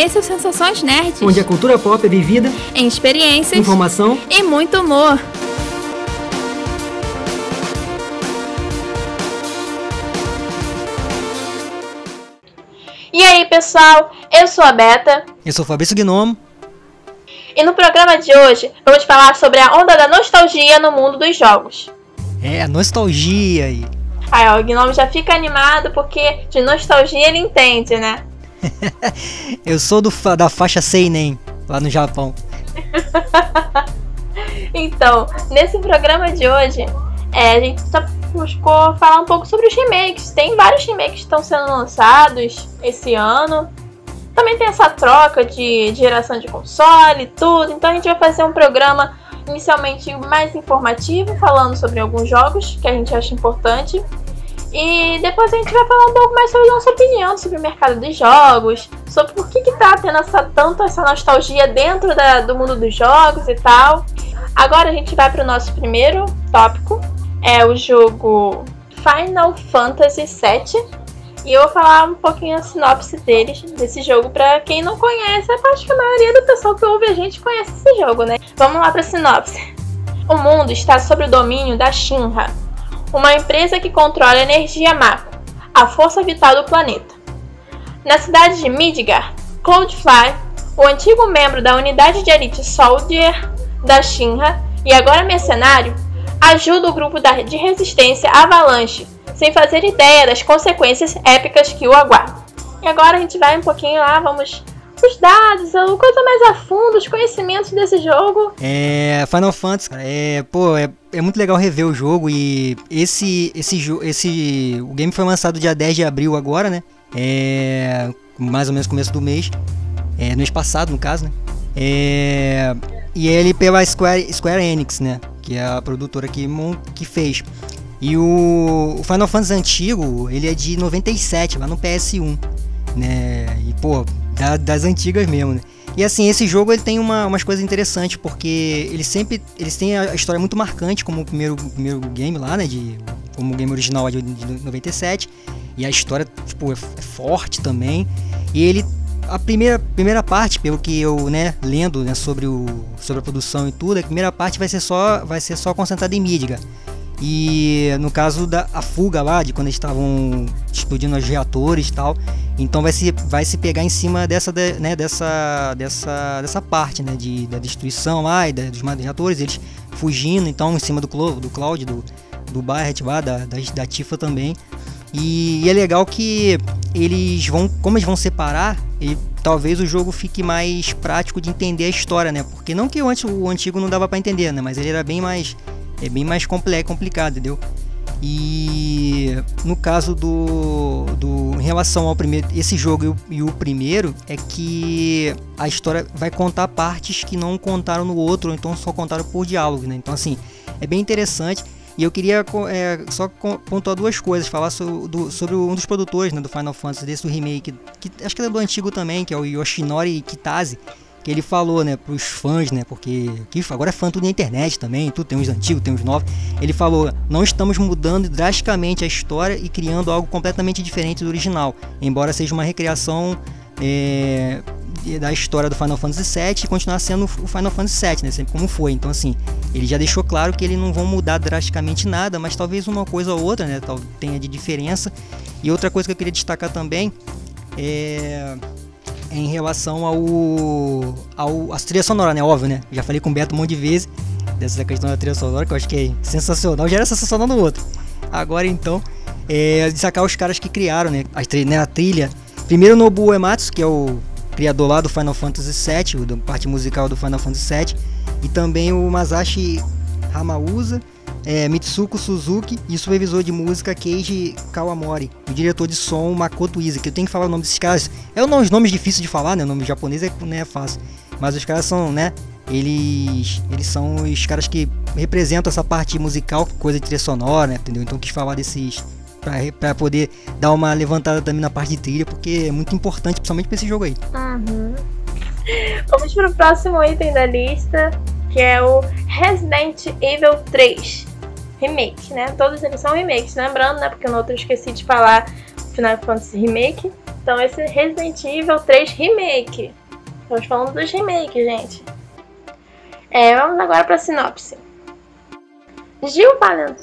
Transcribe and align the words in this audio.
Esse 0.00 0.16
é 0.16 0.20
o 0.20 0.24
Sensações 0.24 0.82
Nerds. 0.82 1.20
Onde 1.20 1.38
a 1.38 1.44
cultura 1.44 1.78
pop 1.78 2.06
é 2.06 2.08
vivida 2.08 2.50
em 2.74 2.86
experiências, 2.86 3.60
informação 3.60 4.18
e 4.30 4.42
muito 4.42 4.80
humor. 4.80 5.20
E 13.12 13.22
aí, 13.22 13.44
pessoal? 13.44 14.10
Eu 14.32 14.48
sou 14.48 14.64
a 14.64 14.72
Beta. 14.72 15.26
Eu 15.44 15.52
sou 15.52 15.66
o 15.66 15.68
Fabrício 15.68 15.94
Gnomo. 15.94 16.34
E 17.54 17.62
no 17.62 17.74
programa 17.74 18.16
de 18.16 18.34
hoje, 18.34 18.72
vamos 18.86 19.04
falar 19.04 19.36
sobre 19.36 19.60
a 19.60 19.76
onda 19.76 19.98
da 19.98 20.08
nostalgia 20.08 20.78
no 20.78 20.92
mundo 20.92 21.18
dos 21.18 21.36
jogos. 21.36 21.90
É, 22.42 22.66
nostalgia 22.66 23.66
aí. 23.66 23.84
Aí, 24.32 24.48
ó, 24.48 24.60
o 24.60 24.64
Gnome 24.64 24.94
já 24.94 25.06
fica 25.08 25.34
animado 25.34 25.90
porque 25.90 26.46
de 26.48 26.62
nostalgia 26.62 27.28
ele 27.28 27.36
entende, 27.36 27.98
né? 27.98 28.24
eu 29.64 29.78
sou 29.78 30.00
do, 30.00 30.12
da 30.36 30.48
faixa 30.48 30.80
Seinen, 30.80 31.38
lá 31.68 31.80
no 31.80 31.90
Japão. 31.90 32.34
então, 34.74 35.26
nesse 35.50 35.78
programa 35.78 36.32
de 36.32 36.48
hoje, 36.48 36.86
é, 37.32 37.52
a 37.52 37.60
gente 37.60 37.82
tá, 37.90 38.06
buscou 38.32 38.96
falar 38.96 39.20
um 39.20 39.24
pouco 39.24 39.46
sobre 39.46 39.66
os 39.66 39.74
remakes. 39.74 40.30
Tem 40.30 40.56
vários 40.56 40.84
remakes 40.84 41.14
que 41.14 41.20
estão 41.20 41.42
sendo 41.42 41.66
lançados 41.70 42.68
esse 42.82 43.14
ano. 43.14 43.68
Também 44.34 44.56
tem 44.56 44.68
essa 44.68 44.88
troca 44.88 45.44
de, 45.44 45.92
de 45.92 45.98
geração 45.98 46.38
de 46.38 46.48
console 46.48 47.24
e 47.24 47.26
tudo. 47.26 47.72
Então 47.72 47.90
a 47.90 47.94
gente 47.94 48.04
vai 48.04 48.18
fazer 48.18 48.44
um 48.44 48.52
programa 48.52 49.18
inicialmente 49.48 50.14
mais 50.16 50.54
informativo, 50.54 51.36
falando 51.38 51.76
sobre 51.76 51.98
alguns 51.98 52.28
jogos 52.28 52.78
que 52.80 52.88
a 52.88 52.92
gente 52.92 53.14
acha 53.14 53.34
importante. 53.34 54.02
E 54.72 55.18
depois 55.20 55.52
a 55.52 55.56
gente 55.56 55.72
vai 55.72 55.86
falar 55.86 56.06
um 56.06 56.14
pouco 56.14 56.34
mais 56.34 56.50
sobre 56.50 56.68
a 56.68 56.72
nossa 56.72 56.90
opinião 56.90 57.36
sobre 57.36 57.58
o 57.58 57.60
mercado 57.60 58.00
dos 58.00 58.16
jogos, 58.16 58.88
sobre 59.08 59.32
por 59.32 59.48
que, 59.48 59.62
que 59.62 59.72
tá 59.72 59.96
tendo 59.96 60.18
essa, 60.18 60.44
tanto 60.54 60.82
essa 60.84 61.02
nostalgia 61.02 61.66
dentro 61.66 62.14
da, 62.14 62.42
do 62.42 62.56
mundo 62.56 62.76
dos 62.76 62.94
jogos 62.94 63.48
e 63.48 63.54
tal. 63.56 64.06
Agora 64.54 64.90
a 64.90 64.92
gente 64.92 65.14
vai 65.14 65.30
para 65.30 65.42
o 65.42 65.46
nosso 65.46 65.72
primeiro 65.72 66.24
tópico, 66.52 67.00
é 67.42 67.66
o 67.66 67.74
jogo 67.74 68.64
Final 69.02 69.56
Fantasy 69.56 70.26
VII. 70.26 71.00
E 71.44 71.54
eu 71.54 71.62
vou 71.62 71.70
falar 71.70 72.04
um 72.04 72.14
pouquinho 72.14 72.58
a 72.58 72.62
sinopse 72.62 73.16
deles, 73.16 73.62
desse 73.62 74.02
jogo, 74.02 74.28
para 74.28 74.60
quem 74.60 74.82
não 74.82 74.98
conhece. 74.98 75.50
Acho 75.72 75.86
que 75.86 75.92
a 75.92 75.96
maioria 75.96 76.34
do 76.34 76.46
pessoal 76.46 76.74
que 76.74 76.84
ouve 76.84 77.06
a 77.06 77.14
gente 77.14 77.40
conhece 77.40 77.72
esse 77.72 77.98
jogo, 77.98 78.24
né? 78.24 78.38
Vamos 78.56 78.76
lá 78.76 78.90
para 78.90 79.00
a 79.00 79.04
sinopse. 79.04 79.74
O 80.28 80.36
mundo 80.36 80.70
está 80.70 80.98
sob 80.98 81.24
o 81.24 81.30
domínio 81.30 81.78
da 81.78 81.90
Shinra, 81.90 82.50
uma 83.12 83.34
empresa 83.34 83.80
que 83.80 83.90
controla 83.90 84.34
a 84.34 84.42
energia 84.42 84.94
Mako, 84.94 85.38
a 85.74 85.86
força 85.86 86.22
vital 86.22 86.56
do 86.56 86.64
planeta. 86.64 87.14
Na 88.04 88.18
cidade 88.18 88.60
de 88.60 88.68
Midgar, 88.68 89.34
Cloudfly, 89.62 90.34
o 90.76 90.86
antigo 90.86 91.26
membro 91.26 91.62
da 91.62 91.76
unidade 91.76 92.22
de 92.22 92.30
elite 92.30 92.64
Soldier 92.64 93.50
da 93.84 94.02
Shinra 94.02 94.62
e 94.84 94.92
agora 94.92 95.24
mercenário, 95.24 95.94
ajuda 96.40 96.88
o 96.88 96.94
grupo 96.94 97.18
de 97.20 97.56
resistência 97.56 98.30
Avalanche, 98.30 99.06
sem 99.34 99.52
fazer 99.52 99.84
ideia 99.84 100.26
das 100.26 100.42
consequências 100.42 101.14
épicas 101.24 101.72
que 101.72 101.86
o 101.86 101.92
aguardam. 101.92 102.42
E 102.82 102.88
agora 102.88 103.18
a 103.18 103.20
gente 103.20 103.38
vai 103.38 103.58
um 103.58 103.62
pouquinho 103.62 104.00
lá, 104.00 104.20
vamos 104.20 104.64
os 105.06 105.16
dados, 105.16 105.74
a 105.74 105.86
coisa 105.96 106.22
mais 106.22 106.42
a 106.50 106.54
fundo, 106.54 106.98
os 106.98 107.06
conhecimentos 107.06 107.70
desse 107.70 107.98
jogo. 107.98 108.52
É, 108.60 109.24
Final 109.28 109.52
Fantasy, 109.52 109.90
é, 109.94 110.42
pô, 110.50 110.76
é, 110.76 110.90
é 111.12 111.20
muito 111.20 111.36
legal 111.36 111.56
rever 111.56 111.86
o 111.86 111.94
jogo 111.94 112.28
e 112.28 112.76
esse 112.90 113.52
esse 113.54 113.78
esse 114.02 114.78
o 114.80 114.94
game 114.94 115.12
foi 115.12 115.24
lançado 115.24 115.58
dia 115.58 115.74
10 115.74 115.96
de 115.96 116.04
abril 116.04 116.36
agora, 116.36 116.70
né? 116.70 116.82
É, 117.14 118.10
mais 118.38 118.68
ou 118.68 118.74
menos 118.74 118.86
começo 118.86 119.12
do 119.12 119.20
mês. 119.20 119.50
É, 120.18 120.30
no 120.30 120.38
mês 120.38 120.50
passado, 120.50 120.90
no 120.90 120.98
caso, 120.98 121.24
né? 121.24 121.32
É, 121.74 122.74
e 123.14 123.28
ele 123.28 123.54
pela 123.54 123.84
Square, 123.84 124.32
Square 124.32 124.62
Enix, 124.62 125.00
né? 125.00 125.20
Que 125.42 125.56
é 125.56 125.64
a 125.64 125.80
produtora 125.80 126.28
que, 126.28 126.48
que 126.94 127.04
fez. 127.04 127.42
E 128.00 128.16
o, 128.16 128.96
o 128.98 129.02
Final 129.02 129.28
Fantasy 129.28 129.54
antigo, 129.54 130.28
ele 130.30 130.48
é 130.48 130.54
de 130.54 130.76
97, 130.76 131.58
lá 131.58 131.66
no 131.66 131.76
PS1, 131.76 132.38
né? 132.96 133.46
E 133.66 133.74
pô, 133.80 134.04
da, 134.40 134.56
das 134.56 134.84
antigas 134.84 135.26
mesmo, 135.26 135.54
né? 135.54 135.60
E 135.96 136.02
assim, 136.02 136.28
esse 136.28 136.46
jogo 136.46 136.72
ele 136.72 136.80
tem 136.80 136.98
uma, 136.98 137.26
umas 137.26 137.42
coisas 137.42 137.62
interessantes, 137.62 138.16
porque 138.16 138.88
ele 138.90 139.04
sempre. 139.04 139.42
Eles 139.58 139.76
têm 139.76 139.98
a 139.98 140.14
história 140.14 140.38
muito 140.38 140.56
marcante, 140.56 141.04
como 141.04 141.20
o 141.20 141.24
primeiro, 141.24 141.56
primeiro 141.56 142.00
game 142.00 142.38
lá, 142.38 142.56
né? 142.56 142.66
De, 142.66 142.96
como 143.36 143.52
o 143.52 143.56
game 143.56 143.70
original 143.70 144.08
é 144.08 144.10
de, 144.10 144.22
de 144.22 144.64
97. 144.64 145.28
E 145.76 145.84
a 145.84 145.90
história, 145.90 146.26
tipo, 146.46 146.72
é, 146.72 146.76
é 146.96 147.02
forte 147.02 147.60
também. 147.60 148.06
E 148.54 148.62
ele. 148.62 148.84
A 149.28 149.38
primeira, 149.38 149.78
primeira 149.78 150.24
parte, 150.24 150.58
pelo 150.58 150.76
que 150.76 150.98
eu, 150.98 151.30
né, 151.30 151.54
lendo 151.62 152.02
né, 152.02 152.14
sobre, 152.16 152.48
o, 152.48 152.66
sobre 153.00 153.20
a 153.20 153.22
produção 153.22 153.68
e 153.68 153.70
tudo, 153.70 154.00
a 154.00 154.02
primeira 154.02 154.32
parte 154.32 154.58
vai 154.58 154.66
ser 154.66 154.80
só, 154.80 155.24
vai 155.24 155.40
ser 155.40 155.56
só 155.56 155.72
concentrada 155.72 156.16
em 156.16 156.20
Midgar. 156.20 156.58
E 157.20 157.90
no 158.00 158.10
caso 158.10 158.46
da 158.46 158.66
a 158.72 158.80
fuga 158.80 159.20
lá, 159.20 159.42
de 159.42 159.52
quando 159.52 159.66
eles 159.66 159.74
estavam 159.74 160.46
explodindo 160.72 161.16
os 161.16 161.24
reatores 161.24 161.88
e 161.88 161.92
tal, 161.92 162.16
então 162.58 162.80
vai 162.80 162.92
se, 162.92 163.12
vai 163.12 163.44
se 163.44 163.58
pegar 163.58 163.82
em 163.82 163.90
cima 163.90 164.26
dessa, 164.26 164.52
né, 164.78 164.96
dessa, 164.96 165.74
dessa, 165.74 166.40
dessa 166.40 166.62
parte 166.62 167.02
né, 167.02 167.14
de, 167.16 167.46
da 167.46 167.58
destruição 167.58 168.22
lá 168.22 168.48
e 168.48 168.52
da, 168.52 168.70
dos 168.70 168.80
reatores, 168.80 169.40
eles 169.40 169.60
fugindo 169.92 170.48
então 170.48 170.74
em 170.74 170.78
cima 170.78 171.00
do, 171.00 171.06
do 171.06 171.50
Cloud, 171.50 171.84
do, 171.84 172.02
do 172.50 172.62
Barret 172.62 173.02
lá, 173.02 173.20
da, 173.20 173.38
da, 173.38 173.58
da 173.74 173.86
Tifa 173.86 174.16
também. 174.16 174.56
E, 175.12 175.62
e, 175.64 175.68
é 175.68 175.72
legal 175.72 176.06
que 176.06 176.56
eles 176.94 177.46
vão, 177.48 177.68
como 177.82 177.98
eles 177.98 178.06
vão 178.06 178.16
separar, 178.16 178.78
e 179.00 179.16
talvez 179.42 179.80
o 179.80 179.86
jogo 179.86 180.12
fique 180.12 180.42
mais 180.42 180.92
prático 180.92 181.40
de 181.40 181.50
entender 181.50 181.84
a 181.84 181.88
história, 181.88 182.30
né? 182.30 182.44
Porque 182.44 182.74
não 182.74 182.88
que 182.88 183.02
o, 183.02 183.06
o 183.06 183.48
antigo 183.48 183.80
não 183.80 183.90
dava 183.90 184.08
para 184.08 184.18
entender, 184.18 184.52
né? 184.52 184.60
Mas 184.62 184.78
ele 184.78 184.88
era 184.88 185.02
bem 185.02 185.20
mais 185.20 185.56
é 186.02 186.08
bem 186.08 186.24
mais 186.24 186.46
complexo, 186.46 186.86
complicado, 186.86 187.32
entendeu? 187.32 187.58
E 188.22 189.34
no 189.64 189.74
caso 189.74 190.14
do, 190.14 191.06
do 191.16 191.58
em 191.58 191.62
relação 191.62 192.06
ao 192.06 192.14
primeiro, 192.14 192.46
esse 192.54 192.76
jogo 192.76 193.04
e 193.04 193.08
o, 193.08 193.16
e 193.30 193.42
o, 193.42 193.52
primeiro 193.52 194.14
é 194.28 194.36
que 194.36 195.34
a 195.56 195.66
história 195.66 196.06
vai 196.14 196.30
contar 196.30 196.68
partes 196.68 197.24
que 197.24 197.36
não 197.36 197.56
contaram 197.56 198.04
no 198.04 198.14
outro, 198.14 198.50
ou 198.50 198.54
então 198.54 198.76
só 198.76 198.92
contaram 198.92 199.24
por 199.24 199.46
diálogo, 199.46 199.86
né? 199.86 199.94
Então 199.94 200.12
assim, 200.12 200.36
é 200.80 200.86
bem 200.86 201.00
interessante. 201.00 201.64
E 201.96 202.02
eu 202.02 202.10
queria 202.10 202.44
é, 202.68 203.00
só 203.10 203.28
pontuar 203.28 203.96
duas 203.96 204.18
coisas, 204.20 204.48
falar 204.48 204.70
sobre, 204.70 205.08
do, 205.08 205.30
sobre 205.30 205.54
um 205.54 205.74
dos 205.74 205.84
produtores 205.84 206.32
né, 206.32 206.40
do 206.40 206.48
Final 206.48 206.72
Fantasy, 206.72 207.04
desse 207.04 207.22
do 207.22 207.28
remake, 207.28 207.74
que 207.98 208.10
acho 208.24 208.34
que 208.34 208.40
é 208.40 208.48
do 208.48 208.58
antigo 208.58 208.90
também, 208.90 209.24
que 209.24 209.34
é 209.34 209.36
o 209.36 209.44
Yoshinori 209.44 210.22
Kitase 210.22 210.78
que 211.22 211.30
ele 211.30 211.42
falou, 211.42 211.84
né, 211.84 211.96
pros 211.96 212.22
fãs, 212.22 212.70
né, 212.70 212.82
porque 212.84 213.30
que 213.50 213.62
agora 213.70 213.90
é 213.90 213.92
fã 213.92 214.10
tudo 214.10 214.24
na 214.24 214.30
internet 214.30 214.78
também, 214.78 215.10
tudo 215.10 215.26
tem 215.26 215.38
uns 215.38 215.48
antigos, 215.48 215.82
tem 215.82 215.92
uns 215.92 216.02
novos. 216.02 216.30
Ele 216.60 216.72
falou: 216.72 217.12
"Não 217.28 217.42
estamos 217.42 217.78
mudando 217.78 218.28
drasticamente 218.28 219.04
a 219.04 219.06
história 219.06 219.56
e 219.56 219.68
criando 219.68 220.10
algo 220.10 220.26
completamente 220.26 220.82
diferente 220.82 221.22
do 221.22 221.28
original, 221.28 221.74
embora 222.00 222.32
seja 222.32 222.54
uma 222.54 222.64
recriação 222.64 223.36
é, 223.80 224.62
da 225.18 225.32
história 225.32 225.68
do 225.68 225.74
Final 225.74 225.96
Fantasy 225.96 226.38
VII 226.38 226.64
e 226.64 226.66
continuar 226.66 226.98
sendo 226.98 227.24
o 227.24 227.46
Final 227.46 227.70
Fantasy 227.70 228.06
VII, 228.06 228.16
né, 228.24 228.30
sempre 228.30 228.52
como 228.52 228.66
foi. 228.66 228.92
Então 228.92 229.10
assim, 229.10 229.34
ele 229.74 229.86
já 229.86 229.98
deixou 229.98 230.24
claro 230.24 230.56
que 230.56 230.64
eles 230.64 230.78
não 230.78 230.92
vão 230.92 231.04
mudar 231.04 231.38
drasticamente 231.38 232.08
nada, 232.08 232.38
mas 232.38 232.56
talvez 232.56 232.88
uma 232.88 233.04
coisa 233.04 233.34
ou 233.34 233.42
outra, 233.42 233.66
né, 233.66 233.80
tenha 234.18 234.38
de 234.38 234.48
diferença. 234.48 235.12
E 235.62 235.70
outra 235.70 235.90
coisa 235.90 236.06
que 236.06 236.12
eu 236.12 236.16
queria 236.16 236.32
destacar 236.32 236.72
também 236.72 237.12
é 237.76 238.56
em 239.30 239.46
relação 239.46 240.04
ao, 240.04 241.14
ao 241.36 241.72
a 241.72 241.78
trilha 241.78 242.02
sonora, 242.02 242.34
né? 242.34 242.42
Óbvio, 242.42 242.68
né? 242.68 242.80
Já 242.90 243.02
falei 243.02 243.20
com 243.20 243.30
o 243.30 243.32
Beto 243.32 243.54
um 243.54 243.58
monte 243.58 243.70
de 243.70 243.76
vezes 243.76 244.08
dessa 244.58 244.84
questão 244.84 245.08
da 245.08 245.16
trilha 245.16 245.34
sonora, 245.34 245.64
que 245.64 245.72
eu 245.72 245.76
acho 245.76 245.88
que 245.88 245.96
é 245.96 246.12
sensacional. 246.22 246.88
Já 246.88 246.96
era 246.96 247.06
sensacional 247.06 247.46
no 247.46 247.56
outro. 247.56 247.84
Agora 248.30 248.66
então, 248.66 249.02
é 249.48 249.90
sacar 249.94 250.24
os 250.24 250.36
caras 250.36 250.58
que 250.58 250.68
criaram, 250.68 251.10
né? 251.10 251.24
A, 251.34 251.44
trilha, 251.44 251.70
né? 251.70 251.78
a 251.78 251.86
trilha. 251.86 252.30
Primeiro 252.66 252.94
Nobuo 252.94 253.34
Ematsu, 253.34 253.72
que 253.72 253.82
é 253.82 253.86
o 253.86 254.18
criador 254.54 254.88
lá 254.88 255.00
do 255.00 255.08
Final 255.08 255.34
Fantasy 255.34 255.72
VII, 255.72 256.26
da 256.26 256.36
parte 256.36 256.68
musical 256.68 257.08
do 257.08 257.16
Final 257.16 257.38
Fantasy 257.38 257.74
VII, 257.74 257.96
e 258.42 258.48
também 258.48 258.92
o 258.92 259.10
Masashi 259.10 259.82
Hamausa, 260.34 261.00
é, 261.44 261.68
Mitsuko 261.68 262.18
Suzuki 262.18 262.78
e 262.88 262.94
o 262.94 262.98
supervisor 262.98 263.42
de 263.42 263.52
música 263.52 263.94
Keiji 263.94 264.54
Kawamori, 264.72 265.30
o 265.48 265.54
diretor 265.54 265.86
de 265.86 265.94
som 265.94 266.32
Makoto 266.32 266.80
Iza, 266.80 267.00
que 267.00 267.08
eu 267.08 267.12
tenho 267.12 267.26
que 267.26 267.32
falar 267.32 267.46
o 267.46 267.48
nome 267.48 267.62
desses 267.62 267.78
caras. 267.78 268.10
É 268.34 268.44
um 268.44 268.58
os 268.58 268.70
nomes 268.70 268.90
difíceis 268.90 269.22
de 269.22 269.28
falar, 269.28 269.56
né? 269.56 269.64
O 269.64 269.66
nome 269.66 269.84
japonês 269.84 270.22
é, 270.22 270.30
né, 270.42 270.58
é 270.58 270.64
fácil. 270.64 271.00
Mas 271.40 271.56
os 271.56 271.64
caras 271.64 271.84
são, 271.84 272.12
né? 272.12 272.32
Eles, 272.68 273.62
eles 273.70 273.86
são 273.86 274.16
os 274.16 274.46
caras 274.46 274.68
que 274.68 274.88
representam 275.16 275.70
essa 275.70 275.82
parte 275.82 276.18
musical, 276.18 276.68
coisa 276.78 277.00
de 277.00 277.06
trilha 277.06 277.18
sonora, 277.18 277.66
né? 277.66 277.76
Entendeu? 277.76 278.02
Então 278.02 278.18
quis 278.18 278.30
falar 278.30 278.54
desses 278.54 279.04
para 279.78 279.94
poder 279.94 280.28
dar 280.58 280.70
uma 280.70 280.92
levantada 280.92 281.40
também 281.40 281.62
na 281.62 281.70
parte 281.70 281.90
de 281.90 281.96
trilha, 281.96 282.26
porque 282.26 282.66
é 282.68 282.70
muito 282.70 282.94
importante, 282.94 283.36
principalmente 283.36 283.68
para 283.68 283.74
esse 283.74 283.88
jogo 283.88 284.04
aí. 284.04 284.14
Uhum. 284.34 284.94
Vamos 286.10 286.34
para 286.34 286.48
o 286.50 286.54
próximo 286.54 287.02
item 287.02 287.32
da 287.32 287.46
lista, 287.46 288.10
que 288.50 288.60
é 288.60 288.82
o 288.82 289.00
Resident 289.26 290.06
Evil 290.20 290.56
3 290.70 291.29
remake, 291.80 292.32
né? 292.34 292.52
Todos 292.56 292.82
eles 292.82 293.00
são 293.00 293.14
remakes, 293.14 293.54
lembrando, 293.54 294.00
né? 294.00 294.08
Porque 294.08 294.28
no 294.28 294.36
outro 294.36 294.52
eu 294.52 294.56
esqueci 294.56 294.92
de 294.92 295.04
falar 295.04 295.46
Final 295.94 296.18
Fantasy 296.18 296.58
Remake. 296.58 297.12
Então, 297.42 297.60
esse 297.60 297.84
Resident 297.86 298.44
Evil 298.44 298.78
3 298.80 299.10
Remake. 299.10 299.94
Estamos 300.42 300.66
falando 300.66 300.92
dos 300.92 301.10
remakes, 301.10 301.64
gente. 301.64 302.04
É, 303.30 303.56
vamos 303.56 303.78
agora 303.78 304.04
para 304.04 304.16
a 304.16 304.18
sinopse. 304.18 304.76
Gil 306.22 306.58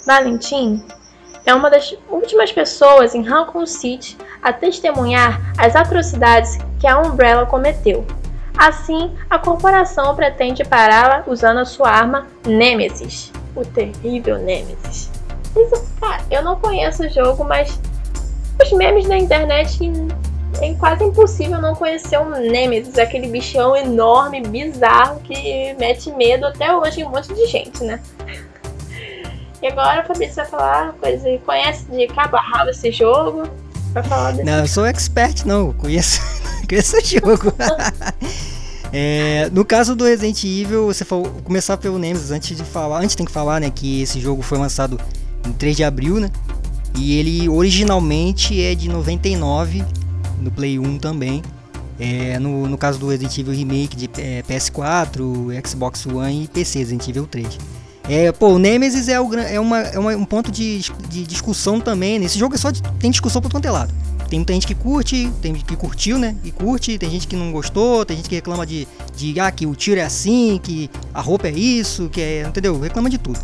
Valentim 0.05 0.85
é 1.45 1.53
uma 1.53 1.69
das 1.69 1.95
últimas 2.09 2.51
pessoas 2.51 3.15
em 3.15 3.23
Raccoon 3.23 3.65
City 3.65 4.17
a 4.43 4.51
testemunhar 4.51 5.41
as 5.57 5.75
atrocidades 5.75 6.57
que 6.79 6.85
a 6.85 6.99
Umbrella 6.99 7.45
cometeu. 7.45 8.05
Assim, 8.57 9.15
a 9.29 9.39
corporação 9.39 10.15
pretende 10.15 10.63
pará-la 10.65 11.23
usando 11.25 11.59
a 11.59 11.65
sua 11.65 11.89
arma 11.89 12.27
Nemesis, 12.45 13.31
o 13.59 13.65
terrível 13.65 14.37
Nemesis. 14.37 15.09
Isso, 15.55 15.87
cara, 15.99 16.23
eu 16.29 16.43
não 16.43 16.55
conheço 16.59 17.03
o 17.03 17.09
jogo, 17.09 17.43
mas 17.43 17.79
os 18.61 18.71
memes 18.71 19.07
da 19.07 19.17
internet 19.17 19.79
é 20.61 20.73
quase 20.75 21.03
impossível 21.03 21.61
não 21.61 21.75
conhecer 21.75 22.19
um 22.19 22.29
Nemesis, 22.29 22.97
aquele 22.97 23.27
bichão 23.27 23.75
enorme, 23.75 24.41
bizarro, 24.41 25.19
que 25.21 25.73
mete 25.79 26.11
medo 26.11 26.45
até 26.45 26.75
hoje 26.75 27.01
em 27.01 27.05
um 27.05 27.09
monte 27.09 27.33
de 27.33 27.45
gente, 27.47 27.83
né? 27.83 27.99
E 29.61 29.67
agora 29.67 30.03
o 30.03 30.05
Fabrício 30.05 30.35
vai 30.35 30.45
falar 30.45 30.93
coisa 30.93 31.39
conhece 31.45 31.85
de 31.85 32.07
cabo 32.07 32.37
a 32.37 32.41
rabo 32.41 32.69
esse 32.69 32.91
jogo. 32.91 33.49
Vai 33.91 34.03
falar 34.03 34.31
desse 34.31 34.43
Não, 34.43 34.59
eu 34.59 34.67
sou 34.67 34.85
expert 34.85 35.45
não, 35.45 35.73
conheço, 35.73 36.21
conheço 36.69 36.97
o 36.97 37.01
jogo. 37.01 37.53
É, 38.91 39.49
no 39.51 39.65
caso 39.65 39.95
do 39.95 40.05
Resident 40.05 40.43
Evil, 40.43 40.85
você 40.85 41.03
falou, 41.03 41.25
começar 41.43 41.77
pelo 41.77 41.99
Nemesis 41.99 42.31
antes 42.31 42.55
de 42.55 42.63
falar, 42.63 43.01
antes 43.01 43.15
tem 43.15 43.25
que 43.25 43.31
falar, 43.31 43.59
né, 43.59 43.69
que 43.69 44.01
esse 44.01 44.19
jogo 44.19 44.41
foi 44.41 44.57
lançado 44.57 44.99
em 45.45 45.51
3 45.51 45.75
de 45.75 45.83
abril, 45.83 46.19
né? 46.19 46.31
E 46.95 47.17
ele 47.19 47.47
originalmente 47.49 48.61
é 48.61 48.73
de 48.73 48.89
99, 48.89 49.83
no 50.41 50.51
Play 50.51 50.79
1 50.79 50.97
também. 50.97 51.43
É, 51.99 52.37
no, 52.39 52.67
no 52.67 52.77
caso 52.77 52.99
do 52.99 53.07
Resident 53.07 53.37
Evil 53.37 53.53
Remake 53.53 53.95
de 53.95 54.09
é, 54.17 54.43
PS4, 54.43 55.67
Xbox 55.67 56.05
One 56.05 56.43
e 56.43 56.47
PC, 56.47 56.79
Resident 56.79 57.07
Evil 57.07 57.25
3. 57.25 57.57
É, 58.09 58.31
pô, 58.31 58.49
o 58.49 58.59
Nemesis 58.59 59.09
é, 59.09 59.19
o, 59.19 59.33
é, 59.33 59.59
uma, 59.59 59.79
é 59.79 59.99
uma, 59.99 60.15
um 60.15 60.25
ponto 60.25 60.51
de, 60.51 60.79
de 61.09 61.23
discussão 61.23 61.79
também. 61.79 62.19
Nesse 62.19 62.39
jogo 62.39 62.55
é 62.55 62.57
só 62.57 62.71
de, 62.71 62.81
tem 62.99 63.11
discussão 63.11 63.41
por 63.41 63.51
todo 63.51 63.69
lado. 63.71 63.93
Tem 64.29 64.39
muita 64.39 64.53
gente 64.53 64.67
que 64.67 64.75
curte, 64.75 65.31
tem 65.41 65.53
que 65.53 65.75
curtiu, 65.75 66.17
né? 66.17 66.35
E 66.43 66.51
curte, 66.51 66.97
tem 66.97 67.09
gente 67.09 67.27
que 67.27 67.35
não 67.35 67.51
gostou, 67.51 68.05
tem 68.05 68.17
gente 68.17 68.27
que 68.27 68.35
reclama 68.35 68.65
de, 68.65 68.87
de 69.15 69.39
ah, 69.39 69.49
que 69.51 69.65
o 69.65 69.73
tiro 69.73 69.99
é 69.99 70.03
assim, 70.03 70.59
que 70.61 70.89
a 71.13 71.21
roupa 71.21 71.47
é 71.47 71.51
isso, 71.51 72.09
que 72.09 72.21
é. 72.21 72.41
Entendeu? 72.47 72.79
Reclama 72.79 73.09
de 73.09 73.17
tudo. 73.17 73.39